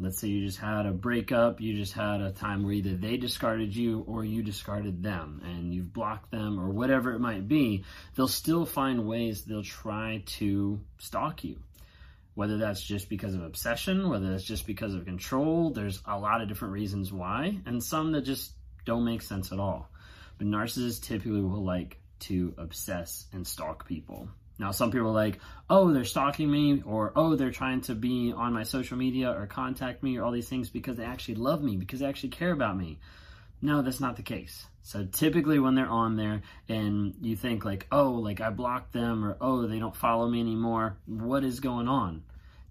Let's 0.00 0.20
say 0.20 0.28
you 0.28 0.46
just 0.46 0.58
had 0.58 0.86
a 0.86 0.92
breakup, 0.92 1.60
you 1.60 1.74
just 1.74 1.92
had 1.92 2.20
a 2.20 2.30
time 2.30 2.62
where 2.62 2.72
either 2.72 2.94
they 2.94 3.16
discarded 3.16 3.74
you 3.74 4.04
or 4.06 4.24
you 4.24 4.44
discarded 4.44 5.02
them, 5.02 5.42
and 5.44 5.74
you've 5.74 5.92
blocked 5.92 6.30
them 6.30 6.60
or 6.60 6.68
whatever 6.70 7.14
it 7.14 7.18
might 7.18 7.48
be, 7.48 7.84
they'll 8.14 8.28
still 8.28 8.64
find 8.64 9.08
ways 9.08 9.42
they'll 9.42 9.64
try 9.64 10.22
to 10.26 10.80
stalk 10.98 11.42
you. 11.42 11.58
Whether 12.34 12.58
that's 12.58 12.80
just 12.80 13.08
because 13.08 13.34
of 13.34 13.42
obsession, 13.42 14.08
whether 14.08 14.30
that's 14.30 14.44
just 14.44 14.68
because 14.68 14.94
of 14.94 15.04
control, 15.04 15.70
there's 15.70 16.00
a 16.06 16.16
lot 16.16 16.42
of 16.42 16.48
different 16.48 16.74
reasons 16.74 17.12
why, 17.12 17.58
and 17.66 17.82
some 17.82 18.12
that 18.12 18.20
just 18.20 18.52
don't 18.84 19.04
make 19.04 19.22
sense 19.22 19.50
at 19.50 19.58
all. 19.58 19.90
But 20.38 20.46
narcissists 20.46 21.02
typically 21.02 21.40
will 21.40 21.64
like 21.64 21.98
to 22.20 22.54
obsess 22.56 23.26
and 23.32 23.44
stalk 23.44 23.88
people. 23.88 24.28
Now, 24.58 24.72
some 24.72 24.90
people 24.90 25.08
are 25.08 25.12
like, 25.12 25.38
oh, 25.70 25.92
they're 25.92 26.04
stalking 26.04 26.50
me, 26.50 26.82
or 26.84 27.12
oh, 27.14 27.36
they're 27.36 27.52
trying 27.52 27.82
to 27.82 27.94
be 27.94 28.32
on 28.36 28.52
my 28.52 28.64
social 28.64 28.96
media 28.96 29.30
or 29.30 29.46
contact 29.46 30.02
me, 30.02 30.18
or 30.18 30.24
all 30.24 30.32
these 30.32 30.48
things 30.48 30.68
because 30.68 30.96
they 30.96 31.04
actually 31.04 31.36
love 31.36 31.62
me, 31.62 31.76
because 31.76 32.00
they 32.00 32.06
actually 32.06 32.30
care 32.30 32.52
about 32.52 32.76
me. 32.76 32.98
No, 33.62 33.82
that's 33.82 34.00
not 34.00 34.16
the 34.16 34.22
case. 34.22 34.66
So 34.82 35.04
typically, 35.04 35.58
when 35.58 35.74
they're 35.74 35.88
on 35.88 36.16
there 36.16 36.42
and 36.68 37.14
you 37.20 37.36
think, 37.36 37.64
like, 37.64 37.86
oh, 37.92 38.12
like 38.12 38.40
I 38.40 38.50
blocked 38.50 38.92
them, 38.92 39.24
or 39.24 39.36
oh, 39.40 39.66
they 39.66 39.78
don't 39.78 39.94
follow 39.94 40.28
me 40.28 40.40
anymore, 40.40 40.96
what 41.06 41.44
is 41.44 41.60
going 41.60 41.88
on? 41.88 42.24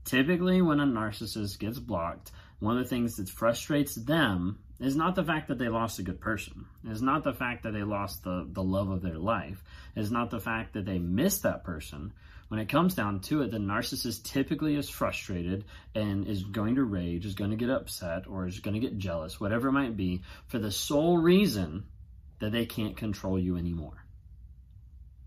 Typically, 0.03 0.61
when 0.61 0.79
a 0.79 0.85
narcissist 0.85 1.59
gets 1.59 1.79
blocked, 1.79 2.31
one 2.59 2.77
of 2.77 2.83
the 2.83 2.89
things 2.89 3.17
that 3.17 3.29
frustrates 3.29 3.95
them 3.95 4.59
is 4.79 4.95
not 4.95 5.15
the 5.15 5.23
fact 5.23 5.47
that 5.47 5.57
they 5.57 5.69
lost 5.69 5.99
a 5.99 6.03
good 6.03 6.19
person. 6.19 6.65
It's 6.85 7.01
not 7.01 7.23
the 7.23 7.33
fact 7.33 7.63
that 7.63 7.73
they 7.73 7.83
lost 7.83 8.23
the, 8.23 8.47
the 8.51 8.63
love 8.63 8.89
of 8.89 9.01
their 9.01 9.17
life. 9.17 9.63
It's 9.95 10.11
not 10.11 10.29
the 10.29 10.39
fact 10.39 10.73
that 10.73 10.85
they 10.85 10.99
missed 10.99 11.43
that 11.43 11.63
person. 11.63 12.13
When 12.49 12.59
it 12.59 12.69
comes 12.69 12.93
down 12.93 13.21
to 13.21 13.41
it, 13.41 13.51
the 13.51 13.57
narcissist 13.57 14.23
typically 14.23 14.75
is 14.75 14.87
frustrated 14.87 15.65
and 15.95 16.27
is 16.27 16.43
going 16.43 16.75
to 16.75 16.83
rage, 16.83 17.25
is 17.25 17.33
going 17.33 17.51
to 17.51 17.57
get 17.57 17.69
upset, 17.69 18.27
or 18.27 18.47
is 18.47 18.59
going 18.59 18.75
to 18.75 18.79
get 18.79 18.97
jealous, 18.97 19.39
whatever 19.39 19.67
it 19.67 19.73
might 19.73 19.97
be, 19.97 20.21
for 20.47 20.59
the 20.59 20.71
sole 20.71 21.17
reason 21.17 21.85
that 22.39 22.51
they 22.51 22.65
can't 22.65 22.95
control 22.95 23.37
you 23.37 23.57
anymore. 23.57 24.05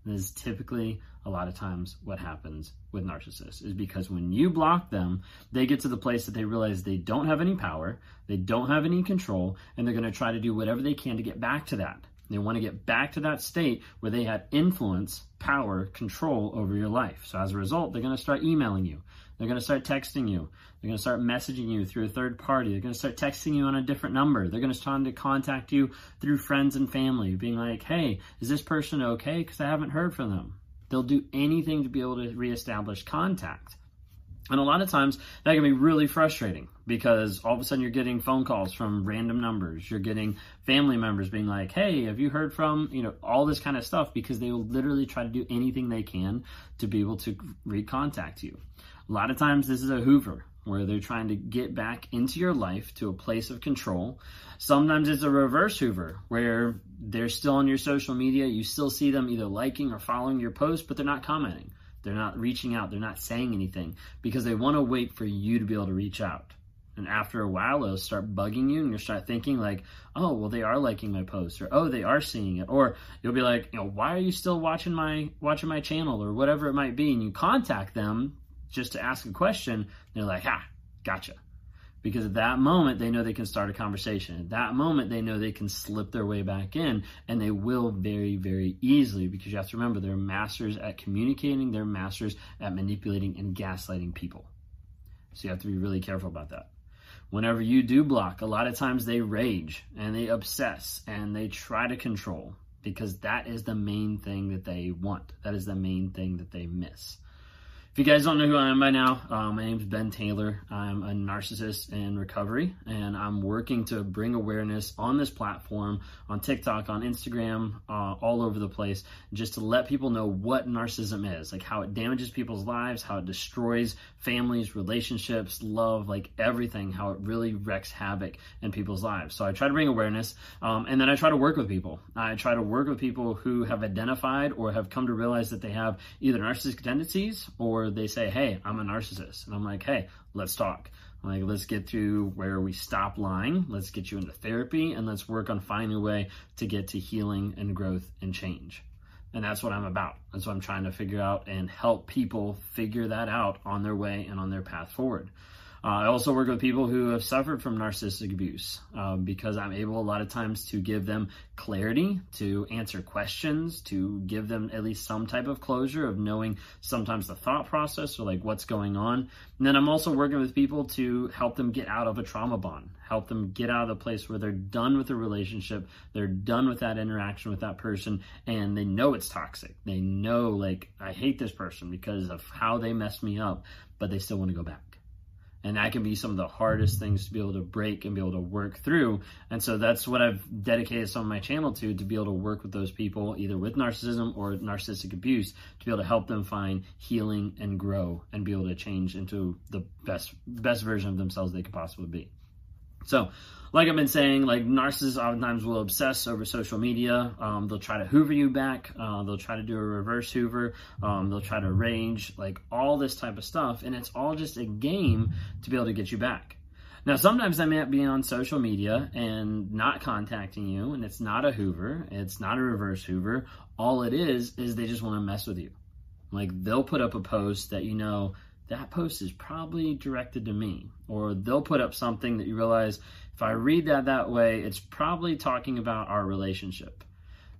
This 0.05 0.21
is 0.21 0.31
typically 0.31 1.01
a 1.25 1.29
lot 1.29 1.47
of 1.47 1.53
times 1.53 1.97
what 2.03 2.19
happens 2.19 2.73
with 2.91 3.05
narcissists 3.05 3.63
is 3.63 3.73
because 3.73 4.09
when 4.09 4.31
you 4.31 4.49
block 4.49 4.89
them, 4.89 5.21
they 5.51 5.65
get 5.65 5.81
to 5.81 5.87
the 5.87 5.97
place 5.97 6.25
that 6.25 6.33
they 6.33 6.45
realize 6.45 6.83
they 6.83 6.97
don't 6.97 7.27
have 7.27 7.41
any 7.41 7.55
power, 7.55 7.99
they 8.27 8.37
don't 8.37 8.69
have 8.69 8.85
any 8.85 9.03
control, 9.03 9.57
and 9.77 9.85
they're 9.85 9.93
going 9.93 10.03
to 10.03 10.11
try 10.11 10.31
to 10.31 10.39
do 10.39 10.55
whatever 10.55 10.81
they 10.81 10.93
can 10.93 11.17
to 11.17 11.23
get 11.23 11.39
back 11.39 11.67
to 11.67 11.77
that. 11.77 11.99
They 12.29 12.37
want 12.37 12.55
to 12.55 12.61
get 12.61 12.85
back 12.85 13.13
to 13.13 13.19
that 13.21 13.41
state 13.41 13.83
where 13.99 14.09
they 14.09 14.23
had 14.23 14.45
influence, 14.51 15.21
power, 15.37 15.87
control 15.87 16.53
over 16.55 16.75
your 16.75 16.87
life. 16.87 17.23
So 17.25 17.37
as 17.37 17.51
a 17.51 17.57
result, 17.57 17.91
they're 17.91 18.01
going 18.01 18.15
to 18.15 18.21
start 18.21 18.41
emailing 18.41 18.85
you. 18.85 19.01
They're 19.37 19.47
going 19.47 19.59
to 19.59 19.63
start 19.63 19.83
texting 19.83 20.29
you. 20.29 20.49
They're 20.81 20.87
going 20.87 20.97
to 20.97 21.01
start 21.01 21.19
messaging 21.19 21.67
you 21.67 21.85
through 21.85 22.05
a 22.05 22.09
third 22.09 22.39
party. 22.39 22.71
They're 22.71 22.79
going 22.79 22.93
to 22.93 22.99
start 22.99 23.17
texting 23.17 23.55
you 23.55 23.65
on 23.65 23.75
a 23.75 23.81
different 23.81 24.15
number. 24.15 24.47
They're 24.47 24.61
going 24.61 24.71
to 24.71 24.79
start 24.79 25.03
to 25.03 25.11
contact 25.11 25.71
you 25.71 25.91
through 26.21 26.37
friends 26.37 26.75
and 26.75 26.89
family, 26.91 27.35
being 27.35 27.57
like, 27.57 27.83
hey, 27.83 28.19
is 28.39 28.47
this 28.47 28.61
person 28.61 29.01
okay? 29.01 29.39
Because 29.39 29.59
I 29.59 29.65
haven't 29.65 29.89
heard 29.89 30.15
from 30.15 30.29
them. 30.29 30.53
They'll 30.91 31.01
do 31.01 31.23
anything 31.33 31.83
to 31.83 31.89
be 31.89 32.01
able 32.01 32.17
to 32.17 32.35
reestablish 32.35 33.03
contact. 33.03 33.75
And 34.49 34.59
a 34.59 34.63
lot 34.63 34.81
of 34.81 34.89
times 34.89 35.17
that 35.45 35.53
can 35.53 35.63
be 35.63 35.71
really 35.71 36.07
frustrating 36.07 36.67
because 36.85 37.39
all 37.45 37.53
of 37.53 37.61
a 37.61 37.63
sudden 37.63 37.81
you're 37.81 37.89
getting 37.89 38.19
phone 38.19 38.43
calls 38.43 38.73
from 38.73 39.05
random 39.05 39.39
numbers. 39.39 39.89
You're 39.89 40.01
getting 40.01 40.37
family 40.65 40.97
members 40.97 41.29
being 41.29 41.47
like, 41.47 41.71
hey, 41.71 42.03
have 42.05 42.19
you 42.19 42.29
heard 42.29 42.53
from, 42.53 42.89
you 42.91 43.01
know, 43.01 43.13
all 43.23 43.45
this 43.45 43.61
kind 43.61 43.77
of 43.77 43.85
stuff 43.85 44.13
because 44.13 44.39
they 44.39 44.51
will 44.51 44.65
literally 44.65 45.05
try 45.05 45.23
to 45.23 45.29
do 45.29 45.45
anything 45.49 45.87
they 45.87 46.03
can 46.03 46.43
to 46.79 46.87
be 46.87 46.99
able 46.99 47.17
to 47.17 47.37
recontact 47.65 48.43
you. 48.43 48.59
A 49.09 49.11
lot 49.11 49.31
of 49.31 49.37
times 49.37 49.67
this 49.67 49.81
is 49.81 49.89
a 49.89 49.99
Hoover 49.99 50.45
where 50.63 50.85
they're 50.85 50.99
trying 50.99 51.29
to 51.29 51.35
get 51.35 51.73
back 51.73 52.07
into 52.11 52.39
your 52.39 52.53
life 52.53 52.93
to 52.95 53.09
a 53.09 53.13
place 53.13 53.49
of 53.49 53.61
control. 53.61 54.19
Sometimes 54.57 55.09
it's 55.09 55.23
a 55.23 55.29
reverse 55.29 55.79
Hoover 55.79 56.19
where 56.27 56.79
they're 56.99 57.29
still 57.29 57.55
on 57.55 57.67
your 57.67 57.79
social 57.79 58.13
media. 58.13 58.45
You 58.45 58.63
still 58.63 58.89
see 58.89 59.11
them 59.11 59.29
either 59.29 59.45
liking 59.45 59.91
or 59.91 59.99
following 59.99 60.39
your 60.39 60.51
post, 60.51 60.87
but 60.87 60.97
they're 60.97 61.05
not 61.05 61.23
commenting. 61.23 61.71
They're 62.03 62.13
not 62.13 62.37
reaching 62.37 62.75
out. 62.75 62.91
They're 62.91 62.99
not 62.99 63.19
saying 63.19 63.53
anything 63.53 63.95
because 64.21 64.43
they 64.43 64.55
want 64.55 64.75
to 64.75 64.81
wait 64.81 65.13
for 65.13 65.25
you 65.25 65.59
to 65.59 65.65
be 65.65 65.73
able 65.73 65.87
to 65.87 65.93
reach 65.93 66.21
out. 66.21 66.53
And 66.97 67.07
after 67.07 67.41
a 67.41 67.47
while, 67.47 67.81
they'll 67.81 67.97
start 67.97 68.35
bugging 68.35 68.69
you, 68.69 68.81
and 68.81 68.89
you'll 68.89 68.99
start 68.99 69.25
thinking 69.25 69.57
like, 69.57 69.83
"Oh, 70.15 70.33
well, 70.33 70.49
they 70.49 70.61
are 70.61 70.77
liking 70.77 71.11
my 71.11 71.23
post, 71.23 71.61
or 71.61 71.69
oh, 71.71 71.87
they 71.87 72.03
are 72.03 72.21
seeing 72.21 72.57
it," 72.57 72.67
or 72.67 72.97
you'll 73.21 73.33
be 73.33 73.41
like, 73.41 73.69
"You 73.71 73.79
know, 73.79 73.85
why 73.85 74.13
are 74.13 74.19
you 74.19 74.31
still 74.31 74.59
watching 74.59 74.93
my 74.93 75.29
watching 75.39 75.69
my 75.69 75.79
channel, 75.79 76.21
or 76.21 76.33
whatever 76.33 76.67
it 76.67 76.73
might 76.73 76.95
be?" 76.95 77.13
And 77.13 77.23
you 77.23 77.31
contact 77.31 77.93
them 77.93 78.37
just 78.71 78.93
to 78.93 79.03
ask 79.03 79.25
a 79.25 79.31
question. 79.31 79.87
They're 80.13 80.23
like, 80.23 80.43
"Ha, 80.43 80.65
gotcha," 81.03 81.35
because 82.01 82.25
at 82.25 82.33
that 82.35 82.59
moment 82.59 82.99
they 82.99 83.11
know 83.11 83.23
they 83.23 83.33
can 83.33 83.45
start 83.45 83.69
a 83.69 83.73
conversation. 83.73 84.39
At 84.39 84.49
that 84.49 84.73
moment 84.73 85.09
they 85.09 85.21
know 85.21 85.37
they 85.37 85.51
can 85.51 85.69
slip 85.69 86.11
their 86.11 86.25
way 86.25 86.41
back 86.41 86.75
in, 86.75 87.03
and 87.27 87.39
they 87.39 87.51
will 87.51 87.91
very, 87.91 88.37
very 88.37 88.77
easily 88.81 89.27
because 89.27 89.51
you 89.51 89.57
have 89.57 89.69
to 89.69 89.77
remember 89.77 89.99
they're 89.99 90.17
masters 90.17 90.77
at 90.77 90.97
communicating. 90.97 91.71
They're 91.71 91.85
masters 91.85 92.35
at 92.59 92.73
manipulating 92.73 93.37
and 93.37 93.55
gaslighting 93.55 94.13
people. 94.15 94.45
So 95.33 95.43
you 95.43 95.49
have 95.49 95.61
to 95.61 95.67
be 95.67 95.77
really 95.77 96.01
careful 96.01 96.29
about 96.29 96.49
that 96.49 96.71
whenever 97.31 97.61
you 97.61 97.81
do 97.81 98.03
block, 98.03 98.41
a 98.41 98.45
lot 98.45 98.67
of 98.67 98.75
times 98.75 99.05
they 99.05 99.21
rage 99.21 99.83
and 99.97 100.13
they 100.13 100.27
obsess 100.27 101.01
and 101.07 101.35
they 101.35 101.47
try 101.47 101.87
to 101.87 101.97
control 101.97 102.53
because 102.83 103.17
that 103.19 103.47
is 103.47 103.63
the 103.63 103.75
main 103.75 104.17
thing 104.19 104.49
that 104.49 104.65
they 104.65 104.91
want. 104.91 105.33
That 105.43 105.55
is 105.55 105.65
the 105.65 105.75
main 105.75 106.11
thing 106.11 106.37
that 106.37 106.51
they 106.51 106.67
miss. 106.67 107.17
If 107.91 107.99
you 107.99 108.05
guys 108.05 108.23
don't 108.23 108.37
know 108.37 108.47
who 108.47 108.55
I 108.55 108.69
am 108.69 108.79
by 108.79 108.89
now, 108.89 109.21
uh, 109.29 109.51
my 109.51 109.65
name 109.65 109.79
is 109.79 109.83
Ben 109.83 110.11
Taylor. 110.11 110.61
I'm 110.71 111.03
a 111.03 111.11
narcissist 111.11 111.91
in 111.91 112.17
recovery, 112.17 112.73
and 112.87 113.17
I'm 113.17 113.41
working 113.41 113.83
to 113.87 114.01
bring 114.01 114.33
awareness 114.33 114.93
on 114.97 115.17
this 115.17 115.29
platform, 115.29 115.99
on 116.29 116.39
TikTok, 116.39 116.87
on 116.87 117.01
Instagram, 117.01 117.81
uh, 117.89 118.13
all 118.21 118.43
over 118.43 118.59
the 118.59 118.69
place, 118.69 119.03
just 119.33 119.55
to 119.55 119.59
let 119.59 119.89
people 119.89 120.09
know 120.09 120.25
what 120.25 120.69
narcissism 120.69 121.37
is, 121.37 121.51
like 121.51 121.63
how 121.63 121.81
it 121.81 121.93
damages 121.93 122.29
people's 122.29 122.63
lives, 122.65 123.03
how 123.03 123.17
it 123.17 123.25
destroys 123.25 123.97
families, 124.19 124.73
relationships, 124.73 125.61
love, 125.61 126.07
like 126.07 126.29
everything, 126.39 126.93
how 126.93 127.09
it 127.09 127.19
really 127.19 127.55
wreaks 127.55 127.91
havoc 127.91 128.37
in 128.61 128.71
people's 128.71 129.03
lives. 129.03 129.35
So 129.35 129.43
I 129.43 129.51
try 129.51 129.67
to 129.67 129.73
bring 129.73 129.89
awareness, 129.89 130.33
um, 130.61 130.85
and 130.87 131.01
then 131.01 131.09
I 131.09 131.17
try 131.17 131.29
to 131.29 131.35
work 131.35 131.57
with 131.57 131.67
people. 131.67 131.99
I 132.15 132.35
try 132.35 132.55
to 132.55 132.61
work 132.61 132.87
with 132.87 132.99
people 132.99 133.33
who 133.33 133.65
have 133.65 133.83
identified 133.83 134.53
or 134.53 134.71
have 134.71 134.89
come 134.89 135.07
to 135.07 135.13
realize 135.13 135.49
that 135.49 135.61
they 135.61 135.71
have 135.71 135.99
either 136.21 136.39
narcissistic 136.39 136.83
tendencies 136.83 137.49
or 137.57 137.80
or 137.81 137.89
they 137.89 138.07
say, 138.07 138.29
hey, 138.29 138.59
I'm 138.63 138.79
a 138.79 138.83
narcissist. 138.83 139.45
And 139.45 139.55
I'm 139.55 139.63
like, 139.63 139.83
hey, 139.83 140.07
let's 140.33 140.55
talk. 140.55 140.89
Like, 141.23 141.43
let's 141.43 141.65
get 141.65 141.87
to 141.89 142.31
where 142.35 142.59
we 142.59 142.73
stop 142.73 143.17
lying. 143.17 143.65
Let's 143.69 143.91
get 143.91 144.11
you 144.11 144.17
into 144.17 144.31
therapy 144.31 144.93
and 144.93 145.05
let's 145.05 145.29
work 145.29 145.49
on 145.49 145.59
finding 145.59 145.97
a 145.97 146.01
way 146.01 146.29
to 146.57 146.65
get 146.65 146.89
to 146.89 146.99
healing 146.99 147.53
and 147.57 147.75
growth 147.75 148.09
and 148.21 148.33
change. 148.33 148.83
And 149.33 149.43
that's 149.43 149.63
what 149.63 149.71
I'm 149.71 149.85
about. 149.85 150.15
That's 150.33 150.45
what 150.45 150.53
I'm 150.53 150.61
trying 150.61 150.83
to 150.85 150.91
figure 150.91 151.21
out 151.21 151.47
and 151.47 151.69
help 151.69 152.07
people 152.07 152.57
figure 152.71 153.07
that 153.07 153.29
out 153.29 153.59
on 153.65 153.83
their 153.83 153.95
way 153.95 154.27
and 154.29 154.39
on 154.39 154.49
their 154.49 154.61
path 154.61 154.91
forward. 154.91 155.29
Uh, 155.83 155.87
I 155.87 156.05
also 156.05 156.31
work 156.31 156.47
with 156.47 156.61
people 156.61 156.85
who 156.85 157.09
have 157.09 157.23
suffered 157.23 157.63
from 157.63 157.79
narcissistic 157.79 158.31
abuse 158.31 158.79
um, 158.93 159.23
because 159.23 159.57
I'm 159.57 159.73
able 159.73 159.99
a 159.99 160.03
lot 160.03 160.21
of 160.21 160.29
times 160.29 160.65
to 160.69 160.79
give 160.79 161.07
them 161.07 161.29
clarity, 161.55 162.21
to 162.33 162.67
answer 162.69 163.01
questions, 163.01 163.81
to 163.83 164.19
give 164.19 164.47
them 164.47 164.69
at 164.73 164.83
least 164.83 165.07
some 165.07 165.25
type 165.25 165.47
of 165.47 165.59
closure 165.59 166.05
of 166.05 166.19
knowing 166.19 166.59
sometimes 166.81 167.27
the 167.27 167.35
thought 167.35 167.65
process 167.65 168.19
or 168.19 168.27
like 168.27 168.43
what's 168.43 168.65
going 168.65 168.95
on. 168.95 169.31
And 169.57 169.67
then 169.67 169.75
I'm 169.75 169.89
also 169.89 170.13
working 170.13 170.39
with 170.39 170.53
people 170.53 170.85
to 170.89 171.29
help 171.29 171.55
them 171.55 171.71
get 171.71 171.87
out 171.87 172.05
of 172.05 172.19
a 172.19 172.23
trauma 172.23 172.59
bond, 172.59 172.91
help 173.07 173.27
them 173.27 173.49
get 173.51 173.71
out 173.71 173.89
of 173.89 173.97
the 173.97 174.03
place 174.03 174.29
where 174.29 174.37
they're 174.37 174.51
done 174.51 174.99
with 174.99 175.07
the 175.07 175.15
relationship, 175.15 175.87
they're 176.13 176.27
done 176.27 176.69
with 176.69 176.81
that 176.81 176.99
interaction 176.99 177.49
with 177.49 177.61
that 177.61 177.79
person, 177.79 178.23
and 178.45 178.77
they 178.77 178.85
know 178.85 179.15
it's 179.15 179.29
toxic. 179.29 179.73
They 179.85 179.99
know, 179.99 180.51
like, 180.51 180.91
I 180.99 181.11
hate 181.11 181.39
this 181.39 181.51
person 181.51 181.89
because 181.89 182.29
of 182.29 182.47
how 182.53 182.77
they 182.77 182.93
messed 182.93 183.23
me 183.23 183.39
up, 183.39 183.65
but 183.97 184.11
they 184.11 184.19
still 184.19 184.37
want 184.37 184.51
to 184.51 184.55
go 184.55 184.63
back 184.63 184.90
And 185.63 185.77
that 185.77 185.91
can 185.91 186.03
be 186.03 186.15
some 186.15 186.31
of 186.31 186.37
the 186.37 186.47
hardest 186.47 186.99
things 186.99 187.25
to 187.25 187.33
be 187.33 187.39
able 187.39 187.53
to 187.53 187.61
break 187.61 188.05
and 188.05 188.15
be 188.15 188.21
able 188.21 188.31
to 188.31 188.39
work 188.39 188.79
through. 188.79 189.21
And 189.49 189.61
so 189.61 189.77
that's 189.77 190.07
what 190.07 190.21
I've 190.21 190.43
dedicated 190.63 191.09
some 191.09 191.23
of 191.23 191.27
my 191.27 191.39
channel 191.39 191.73
to, 191.73 191.93
to 191.93 192.03
be 192.03 192.15
able 192.15 192.25
to 192.25 192.31
work 192.31 192.63
with 192.63 192.71
those 192.71 192.91
people, 192.91 193.35
either 193.37 193.57
with 193.57 193.75
narcissism 193.75 194.35
or 194.35 194.53
narcissistic 194.55 195.13
abuse, 195.13 195.51
to 195.51 195.85
be 195.85 195.91
able 195.91 196.01
to 196.01 196.07
help 196.07 196.27
them 196.27 196.43
find 196.43 196.83
healing 196.97 197.57
and 197.59 197.79
grow 197.79 198.23
and 198.33 198.43
be 198.43 198.51
able 198.51 198.67
to 198.67 198.75
change 198.75 199.15
into 199.15 199.57
the 199.69 199.85
best, 200.03 200.33
best 200.47 200.83
version 200.83 201.09
of 201.09 201.17
themselves 201.17 201.53
they 201.53 201.61
could 201.61 201.73
possibly 201.73 202.07
be. 202.07 202.31
So, 203.05 203.29
like 203.73 203.87
I've 203.87 203.95
been 203.95 204.07
saying, 204.07 204.45
like 204.45 204.65
narcissists 204.65 205.17
oftentimes 205.17 205.63
will 205.63 205.79
obsess 205.79 206.27
over 206.27 206.43
social 206.43 206.77
media. 206.77 207.33
Um, 207.39 207.67
they'll 207.67 207.79
try 207.79 207.99
to 207.99 208.05
hoover 208.05 208.33
you 208.33 208.49
back. 208.49 208.91
Uh, 208.99 209.23
they'll 209.23 209.37
try 209.37 209.55
to 209.55 209.63
do 209.63 209.77
a 209.77 209.81
reverse 209.81 210.31
hoover. 210.31 210.73
Um, 211.01 211.29
they'll 211.29 211.41
try 211.41 211.59
to 211.59 211.71
rage, 211.71 212.33
like 212.37 212.59
all 212.71 212.97
this 212.97 213.15
type 213.15 213.37
of 213.37 213.45
stuff. 213.45 213.83
And 213.83 213.95
it's 213.95 214.11
all 214.13 214.35
just 214.35 214.57
a 214.57 214.65
game 214.65 215.33
to 215.63 215.69
be 215.69 215.77
able 215.77 215.85
to 215.85 215.93
get 215.93 216.11
you 216.11 216.17
back. 216.17 216.57
Now, 217.05 217.15
sometimes 217.15 217.59
I 217.59 217.65
might 217.65 217.89
be 217.89 218.03
on 218.03 218.21
social 218.21 218.59
media 218.59 219.09
and 219.15 219.73
not 219.73 220.01
contacting 220.01 220.67
you, 220.67 220.93
and 220.93 221.03
it's 221.03 221.19
not 221.19 221.45
a 221.45 221.51
hoover. 221.51 222.07
It's 222.11 222.39
not 222.39 222.59
a 222.59 222.61
reverse 222.61 223.03
hoover. 223.03 223.47
All 223.79 224.03
it 224.03 224.13
is, 224.13 224.53
is 224.57 224.75
they 224.75 224.85
just 224.85 225.01
want 225.01 225.15
to 225.15 225.21
mess 225.21 225.47
with 225.47 225.57
you. 225.57 225.71
Like 226.31 226.49
they'll 226.63 226.83
put 226.83 227.01
up 227.01 227.15
a 227.15 227.19
post 227.19 227.71
that 227.71 227.83
you 227.83 227.95
know 227.95 228.33
that 228.71 228.89
post 228.89 229.21
is 229.21 229.31
probably 229.31 229.95
directed 229.95 230.45
to 230.45 230.53
me. 230.53 230.89
Or 231.07 231.33
they'll 231.33 231.61
put 231.61 231.81
up 231.81 231.93
something 231.93 232.37
that 232.37 232.47
you 232.47 232.55
realize 232.55 232.99
if 233.35 233.41
I 233.41 233.51
read 233.51 233.87
that 233.87 234.05
that 234.05 234.29
way, 234.29 234.61
it's 234.61 234.79
probably 234.79 235.35
talking 235.35 235.77
about 235.77 236.07
our 236.07 236.25
relationship. 236.25 237.03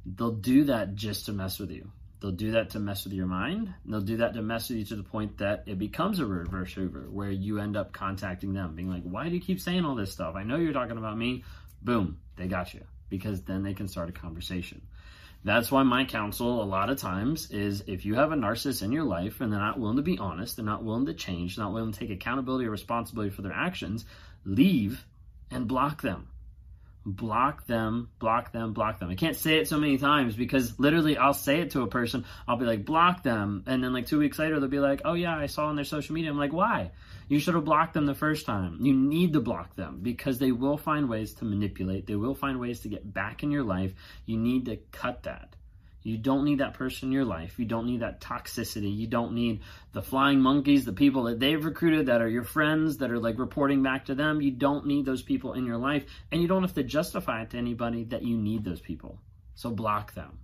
They'll 0.06 0.32
do 0.32 0.66
that 0.66 0.96
just 0.96 1.26
to 1.26 1.34
mess 1.34 1.60
with 1.60 1.70
you. 1.70 1.92
They'll 2.22 2.32
do 2.32 2.52
that 2.52 2.72
to 2.72 2.80
mess 2.80 3.04
with 3.04 3.14
your 3.14 3.26
mind. 3.26 3.74
They'll 3.86 4.00
do 4.00 4.18
that 4.18 4.36
to 4.36 4.42
mess 4.42 4.70
with 4.70 4.78
you 4.78 4.86
to 4.86 4.96
the 4.96 5.04
point 5.04 5.40
that 5.40 5.64
it 5.66 5.80
becomes 5.80 6.20
a 6.20 6.26
reverse 6.26 6.74
hoover 6.74 7.08
where 7.10 7.32
you 7.32 7.60
end 7.60 7.76
up 7.76 7.94
contacting 7.94 8.54
them, 8.54 8.76
being 8.76 8.90
like, 8.90 9.04
why 9.04 9.28
do 9.28 9.36
you 9.36 9.42
keep 9.42 9.60
saying 9.60 9.84
all 9.84 9.96
this 9.96 10.12
stuff? 10.12 10.36
I 10.36 10.44
know 10.44 10.58
you're 10.58 10.72
talking 10.72 10.98
about 10.98 11.18
me. 11.18 11.44
Boom, 11.82 12.20
they 12.38 12.48
got 12.48 12.74
you. 12.74 12.82
Because 13.10 13.42
then 13.42 13.64
they 13.64 13.74
can 13.74 13.88
start 13.88 14.08
a 14.08 14.14
conversation. 14.14 14.82
That's 15.44 15.72
why 15.72 15.82
my 15.84 16.06
counsel 16.06 16.62
a 16.62 16.66
lot 16.66 16.92
of 16.92 17.00
times 17.00 17.50
is 17.50 17.84
if 17.88 18.06
you 18.06 18.16
have 18.16 18.32
a 18.32 18.36
narcissist 18.36 18.84
in 18.84 18.92
your 18.92 19.04
life 19.04 19.42
and 19.42 19.52
they're 19.52 19.60
not 19.60 19.80
willing 19.80 19.98
to 19.98 20.04
be 20.04 20.20
honest, 20.20 20.56
they're 20.56 20.66
not 20.66 20.84
willing 20.84 21.08
to 21.08 21.16
change, 21.16 21.58
not 21.58 21.74
willing 21.74 21.92
to 21.92 22.00
take 22.00 22.12
accountability 22.12 22.66
or 22.66 22.72
responsibility 22.72 23.32
for 23.32 23.42
their 23.42 23.54
actions, 23.54 24.06
leave 24.46 25.06
and 25.50 25.68
block 25.68 26.04
them. 26.04 26.28
Block 27.06 27.66
them, 27.66 28.10
block 28.20 28.52
them, 28.52 28.74
block 28.74 29.00
them. 29.00 29.10
I 29.10 29.16
can't 29.16 29.36
say 29.36 29.58
it 29.58 29.68
so 29.68 29.80
many 29.80 29.98
times 29.98 30.36
because 30.36 30.80
literally 30.80 31.18
I'll 31.18 31.34
say 31.34 31.62
it 31.62 31.72
to 31.72 31.82
a 31.82 31.88
person, 31.88 32.26
I'll 32.48 32.58
be 32.58 32.66
like, 32.66 32.86
block 32.86 33.24
them. 33.24 33.64
And 33.66 33.84
then 33.84 33.92
like 33.92 34.06
two 34.06 34.20
weeks 34.20 34.38
later, 34.38 34.60
they'll 34.60 34.70
be 34.70 34.80
like, 34.80 35.02
oh 35.04 35.14
yeah, 35.14 35.36
I 35.36 35.48
saw 35.48 35.68
on 35.68 35.76
their 35.76 35.86
social 35.86 36.14
media. 36.14 36.30
I'm 36.30 36.38
like, 36.38 36.54
why? 36.54 36.92
You 37.28 37.40
should 37.40 37.56
have 37.56 37.66
blocked 37.66 37.94
them 37.94 38.06
the 38.06 38.14
first 38.14 38.46
time. 38.46 38.80
You 38.82 38.94
need 38.94 39.34
to 39.34 39.40
block 39.40 39.76
them 39.76 40.00
because 40.04 40.38
they 40.38 40.52
will 40.52 40.78
find 40.78 41.10
ways 41.10 41.34
to 41.36 41.46
manipulate. 41.46 42.06
They 42.06 42.16
will 42.16 42.36
find 42.36 42.60
ways 42.60 42.82
to 42.82 42.90
get 42.90 43.12
back 43.12 43.42
in 43.42 43.52
your 43.52 43.64
life. 43.64 43.94
You 44.26 44.38
need 44.38 44.66
to 44.66 44.78
cut 44.92 45.24
that. 45.24 45.56
You 46.04 46.18
don't 46.18 46.46
need 46.46 46.60
that 46.60 46.74
person 46.74 47.10
in 47.10 47.12
your 47.14 47.26
life. 47.26 47.60
You 47.60 47.66
don't 47.66 47.86
need 47.86 48.02
that 48.02 48.22
toxicity. 48.22 48.96
You 48.96 49.08
don't 49.08 49.34
need 49.34 49.62
the 49.94 50.02
flying 50.02 50.40
monkeys, 50.40 50.84
the 50.86 50.94
people 50.94 51.24
that 51.24 51.40
they've 51.40 51.64
recruited 51.64 52.08
that 52.08 52.22
are 52.22 52.28
your 52.28 52.44
friends 52.44 52.98
that 52.98 53.12
are 53.12 53.20
like 53.20 53.38
reporting 53.38 53.84
back 53.84 54.06
to 54.06 54.16
them. 54.16 54.42
You 54.42 54.52
don't 54.52 54.88
need 54.88 55.06
those 55.06 55.22
people 55.22 55.54
in 55.54 55.66
your 55.66 55.78
life. 55.78 56.06
And 56.32 56.42
you 56.42 56.48
don't 56.48 56.64
have 56.64 56.74
to 56.76 56.84
justify 56.84 57.44
it 57.44 57.52
to 57.52 57.58
anybody 57.58 58.06
that 58.06 58.24
you 58.24 58.38
need 58.38 58.64
those 58.64 58.82
people. 58.82 59.20
So 59.56 59.70
block 59.70 60.14
them. 60.14 60.40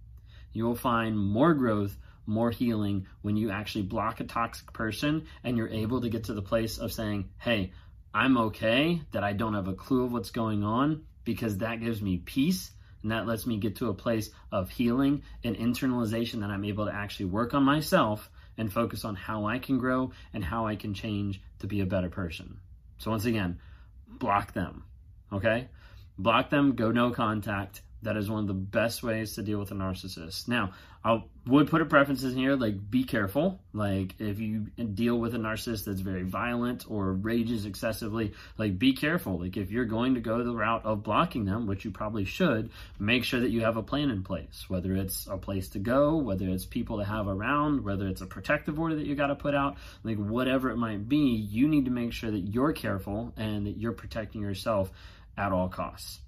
You 0.53 0.65
will 0.65 0.75
find 0.75 1.17
more 1.17 1.53
growth 1.53 1.97
more 2.27 2.51
healing 2.51 3.07
when 3.21 3.37
you 3.37 3.49
actually 3.49 3.83
block 3.83 4.19
a 4.19 4.25
toxic 4.25 4.71
person 4.73 5.25
and 5.43 5.57
you're 5.57 5.69
able 5.69 6.01
to 6.01 6.09
get 6.09 6.25
to 6.25 6.33
the 6.33 6.41
place 6.41 6.77
of 6.77 6.91
saying, 6.91 7.29
hey, 7.39 7.71
I'm 8.13 8.37
okay 8.37 9.01
that 9.11 9.23
I 9.23 9.33
don't 9.33 9.53
have 9.53 9.67
a 9.67 9.73
clue 9.73 10.03
of 10.03 10.11
what's 10.11 10.31
going 10.31 10.63
on 10.63 11.03
because 11.23 11.59
that 11.59 11.79
gives 11.79 12.01
me 12.01 12.17
peace 12.17 12.71
and 13.07 13.13
that 13.13 13.25
lets 13.25 13.47
me 13.47 13.55
get 13.55 13.77
to 13.77 13.87
a 13.87 13.93
place 13.93 14.31
of 14.51 14.69
healing 14.69 15.23
and 15.41 15.55
internalization 15.55 16.41
that 16.41 16.49
I'm 16.49 16.65
able 16.65 16.87
to 16.87 16.93
actually 16.93 17.27
work 17.27 17.53
on 17.53 17.63
myself 17.63 18.29
and 18.57 18.71
focus 18.71 19.05
on 19.05 19.15
how 19.15 19.45
I 19.45 19.59
can 19.59 19.77
grow 19.77 20.11
and 20.33 20.43
how 20.43 20.67
I 20.67 20.75
can 20.75 20.93
change 20.93 21.39
to 21.59 21.67
be 21.67 21.79
a 21.79 21.85
better 21.85 22.09
person. 22.09 22.59
So, 22.97 23.09
once 23.09 23.23
again, 23.23 23.61
block 24.09 24.51
them, 24.51 24.83
okay? 25.31 25.69
Block 26.17 26.49
them, 26.49 26.75
go 26.75 26.91
no 26.91 27.11
contact, 27.11 27.81
that 28.03 28.15
is 28.15 28.29
one 28.29 28.41
of 28.41 28.47
the 28.47 28.53
best 28.53 29.01
ways 29.01 29.35
to 29.35 29.41
deal 29.41 29.59
with 29.59 29.71
a 29.71 29.75
narcissist. 29.75 30.47
Now, 30.47 30.73
I 31.03 31.23
would 31.45 31.69
put 31.69 31.81
a 31.81 31.85
preference 31.85 32.23
in 32.23 32.35
here, 32.35 32.55
like 32.55 32.91
be 32.91 33.05
careful. 33.05 33.59
Like 33.73 34.15
if 34.19 34.39
you 34.39 34.67
deal 34.93 35.15
with 35.17 35.33
a 35.33 35.37
narcissist 35.37 35.85
that's 35.85 36.01
very 36.01 36.23
violent 36.23 36.85
or 36.89 37.13
rages 37.13 37.65
excessively, 37.65 38.33
like 38.57 38.77
be 38.77 38.93
careful. 38.93 39.39
Like 39.39 39.57
if 39.57 39.71
you're 39.71 39.85
going 39.85 40.15
to 40.15 40.19
go 40.19 40.43
the 40.43 40.53
route 40.53 40.85
of 40.85 41.03
blocking 41.03 41.45
them, 41.45 41.65
which 41.65 41.85
you 41.85 41.91
probably 41.91 42.25
should, 42.25 42.71
make 42.99 43.23
sure 43.23 43.39
that 43.39 43.51
you 43.51 43.61
have 43.61 43.77
a 43.77 43.83
plan 43.83 44.09
in 44.09 44.23
place. 44.23 44.65
Whether 44.67 44.95
it's 44.95 45.27
a 45.27 45.37
place 45.37 45.69
to 45.69 45.79
go, 45.79 46.17
whether 46.17 46.47
it's 46.49 46.65
people 46.65 46.97
to 46.97 47.05
have 47.05 47.27
around, 47.27 47.83
whether 47.83 48.07
it's 48.07 48.21
a 48.21 48.27
protective 48.27 48.79
order 48.79 48.95
that 48.95 49.05
you 49.05 49.15
got 49.15 49.27
to 49.27 49.35
put 49.35 49.55
out, 49.55 49.77
like 50.03 50.17
whatever 50.17 50.69
it 50.69 50.77
might 50.77 51.07
be, 51.07 51.17
you 51.17 51.67
need 51.67 51.85
to 51.85 51.91
make 51.91 52.11
sure 52.13 52.31
that 52.31 52.39
you're 52.39 52.73
careful 52.73 53.33
and 53.37 53.65
that 53.65 53.77
you're 53.77 53.93
protecting 53.93 54.41
yourself 54.41 54.91
at 55.37 55.51
all 55.51 55.69
costs. 55.69 56.19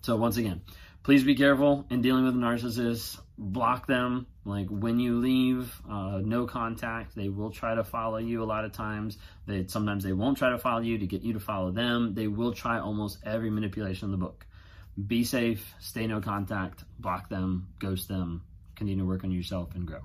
So 0.00 0.16
once 0.16 0.36
again, 0.36 0.62
please 1.02 1.24
be 1.24 1.34
careful 1.34 1.86
in 1.90 2.02
dealing 2.02 2.24
with 2.24 2.34
narcissists. 2.34 3.18
Block 3.36 3.86
them. 3.86 4.26
Like 4.44 4.66
when 4.68 4.98
you 4.98 5.18
leave, 5.18 5.72
uh, 5.88 6.20
no 6.24 6.46
contact. 6.46 7.14
They 7.14 7.28
will 7.28 7.50
try 7.50 7.74
to 7.74 7.84
follow 7.84 8.18
you 8.18 8.42
a 8.42 8.46
lot 8.46 8.64
of 8.64 8.72
times. 8.72 9.18
They 9.46 9.66
sometimes 9.66 10.02
they 10.02 10.12
won't 10.12 10.38
try 10.38 10.50
to 10.50 10.58
follow 10.58 10.80
you 10.80 10.98
to 10.98 11.06
get 11.06 11.22
you 11.22 11.34
to 11.34 11.40
follow 11.40 11.70
them. 11.70 12.14
They 12.14 12.26
will 12.26 12.52
try 12.52 12.78
almost 12.78 13.18
every 13.24 13.50
manipulation 13.50 14.06
in 14.06 14.12
the 14.12 14.16
book. 14.16 14.46
Be 15.06 15.22
safe. 15.22 15.74
Stay 15.78 16.06
no 16.06 16.20
contact. 16.20 16.84
Block 16.98 17.28
them. 17.28 17.68
Ghost 17.78 18.08
them. 18.08 18.42
Continue 18.74 19.04
to 19.04 19.08
work 19.08 19.22
on 19.22 19.30
yourself 19.30 19.74
and 19.74 19.86
grow. 19.86 20.00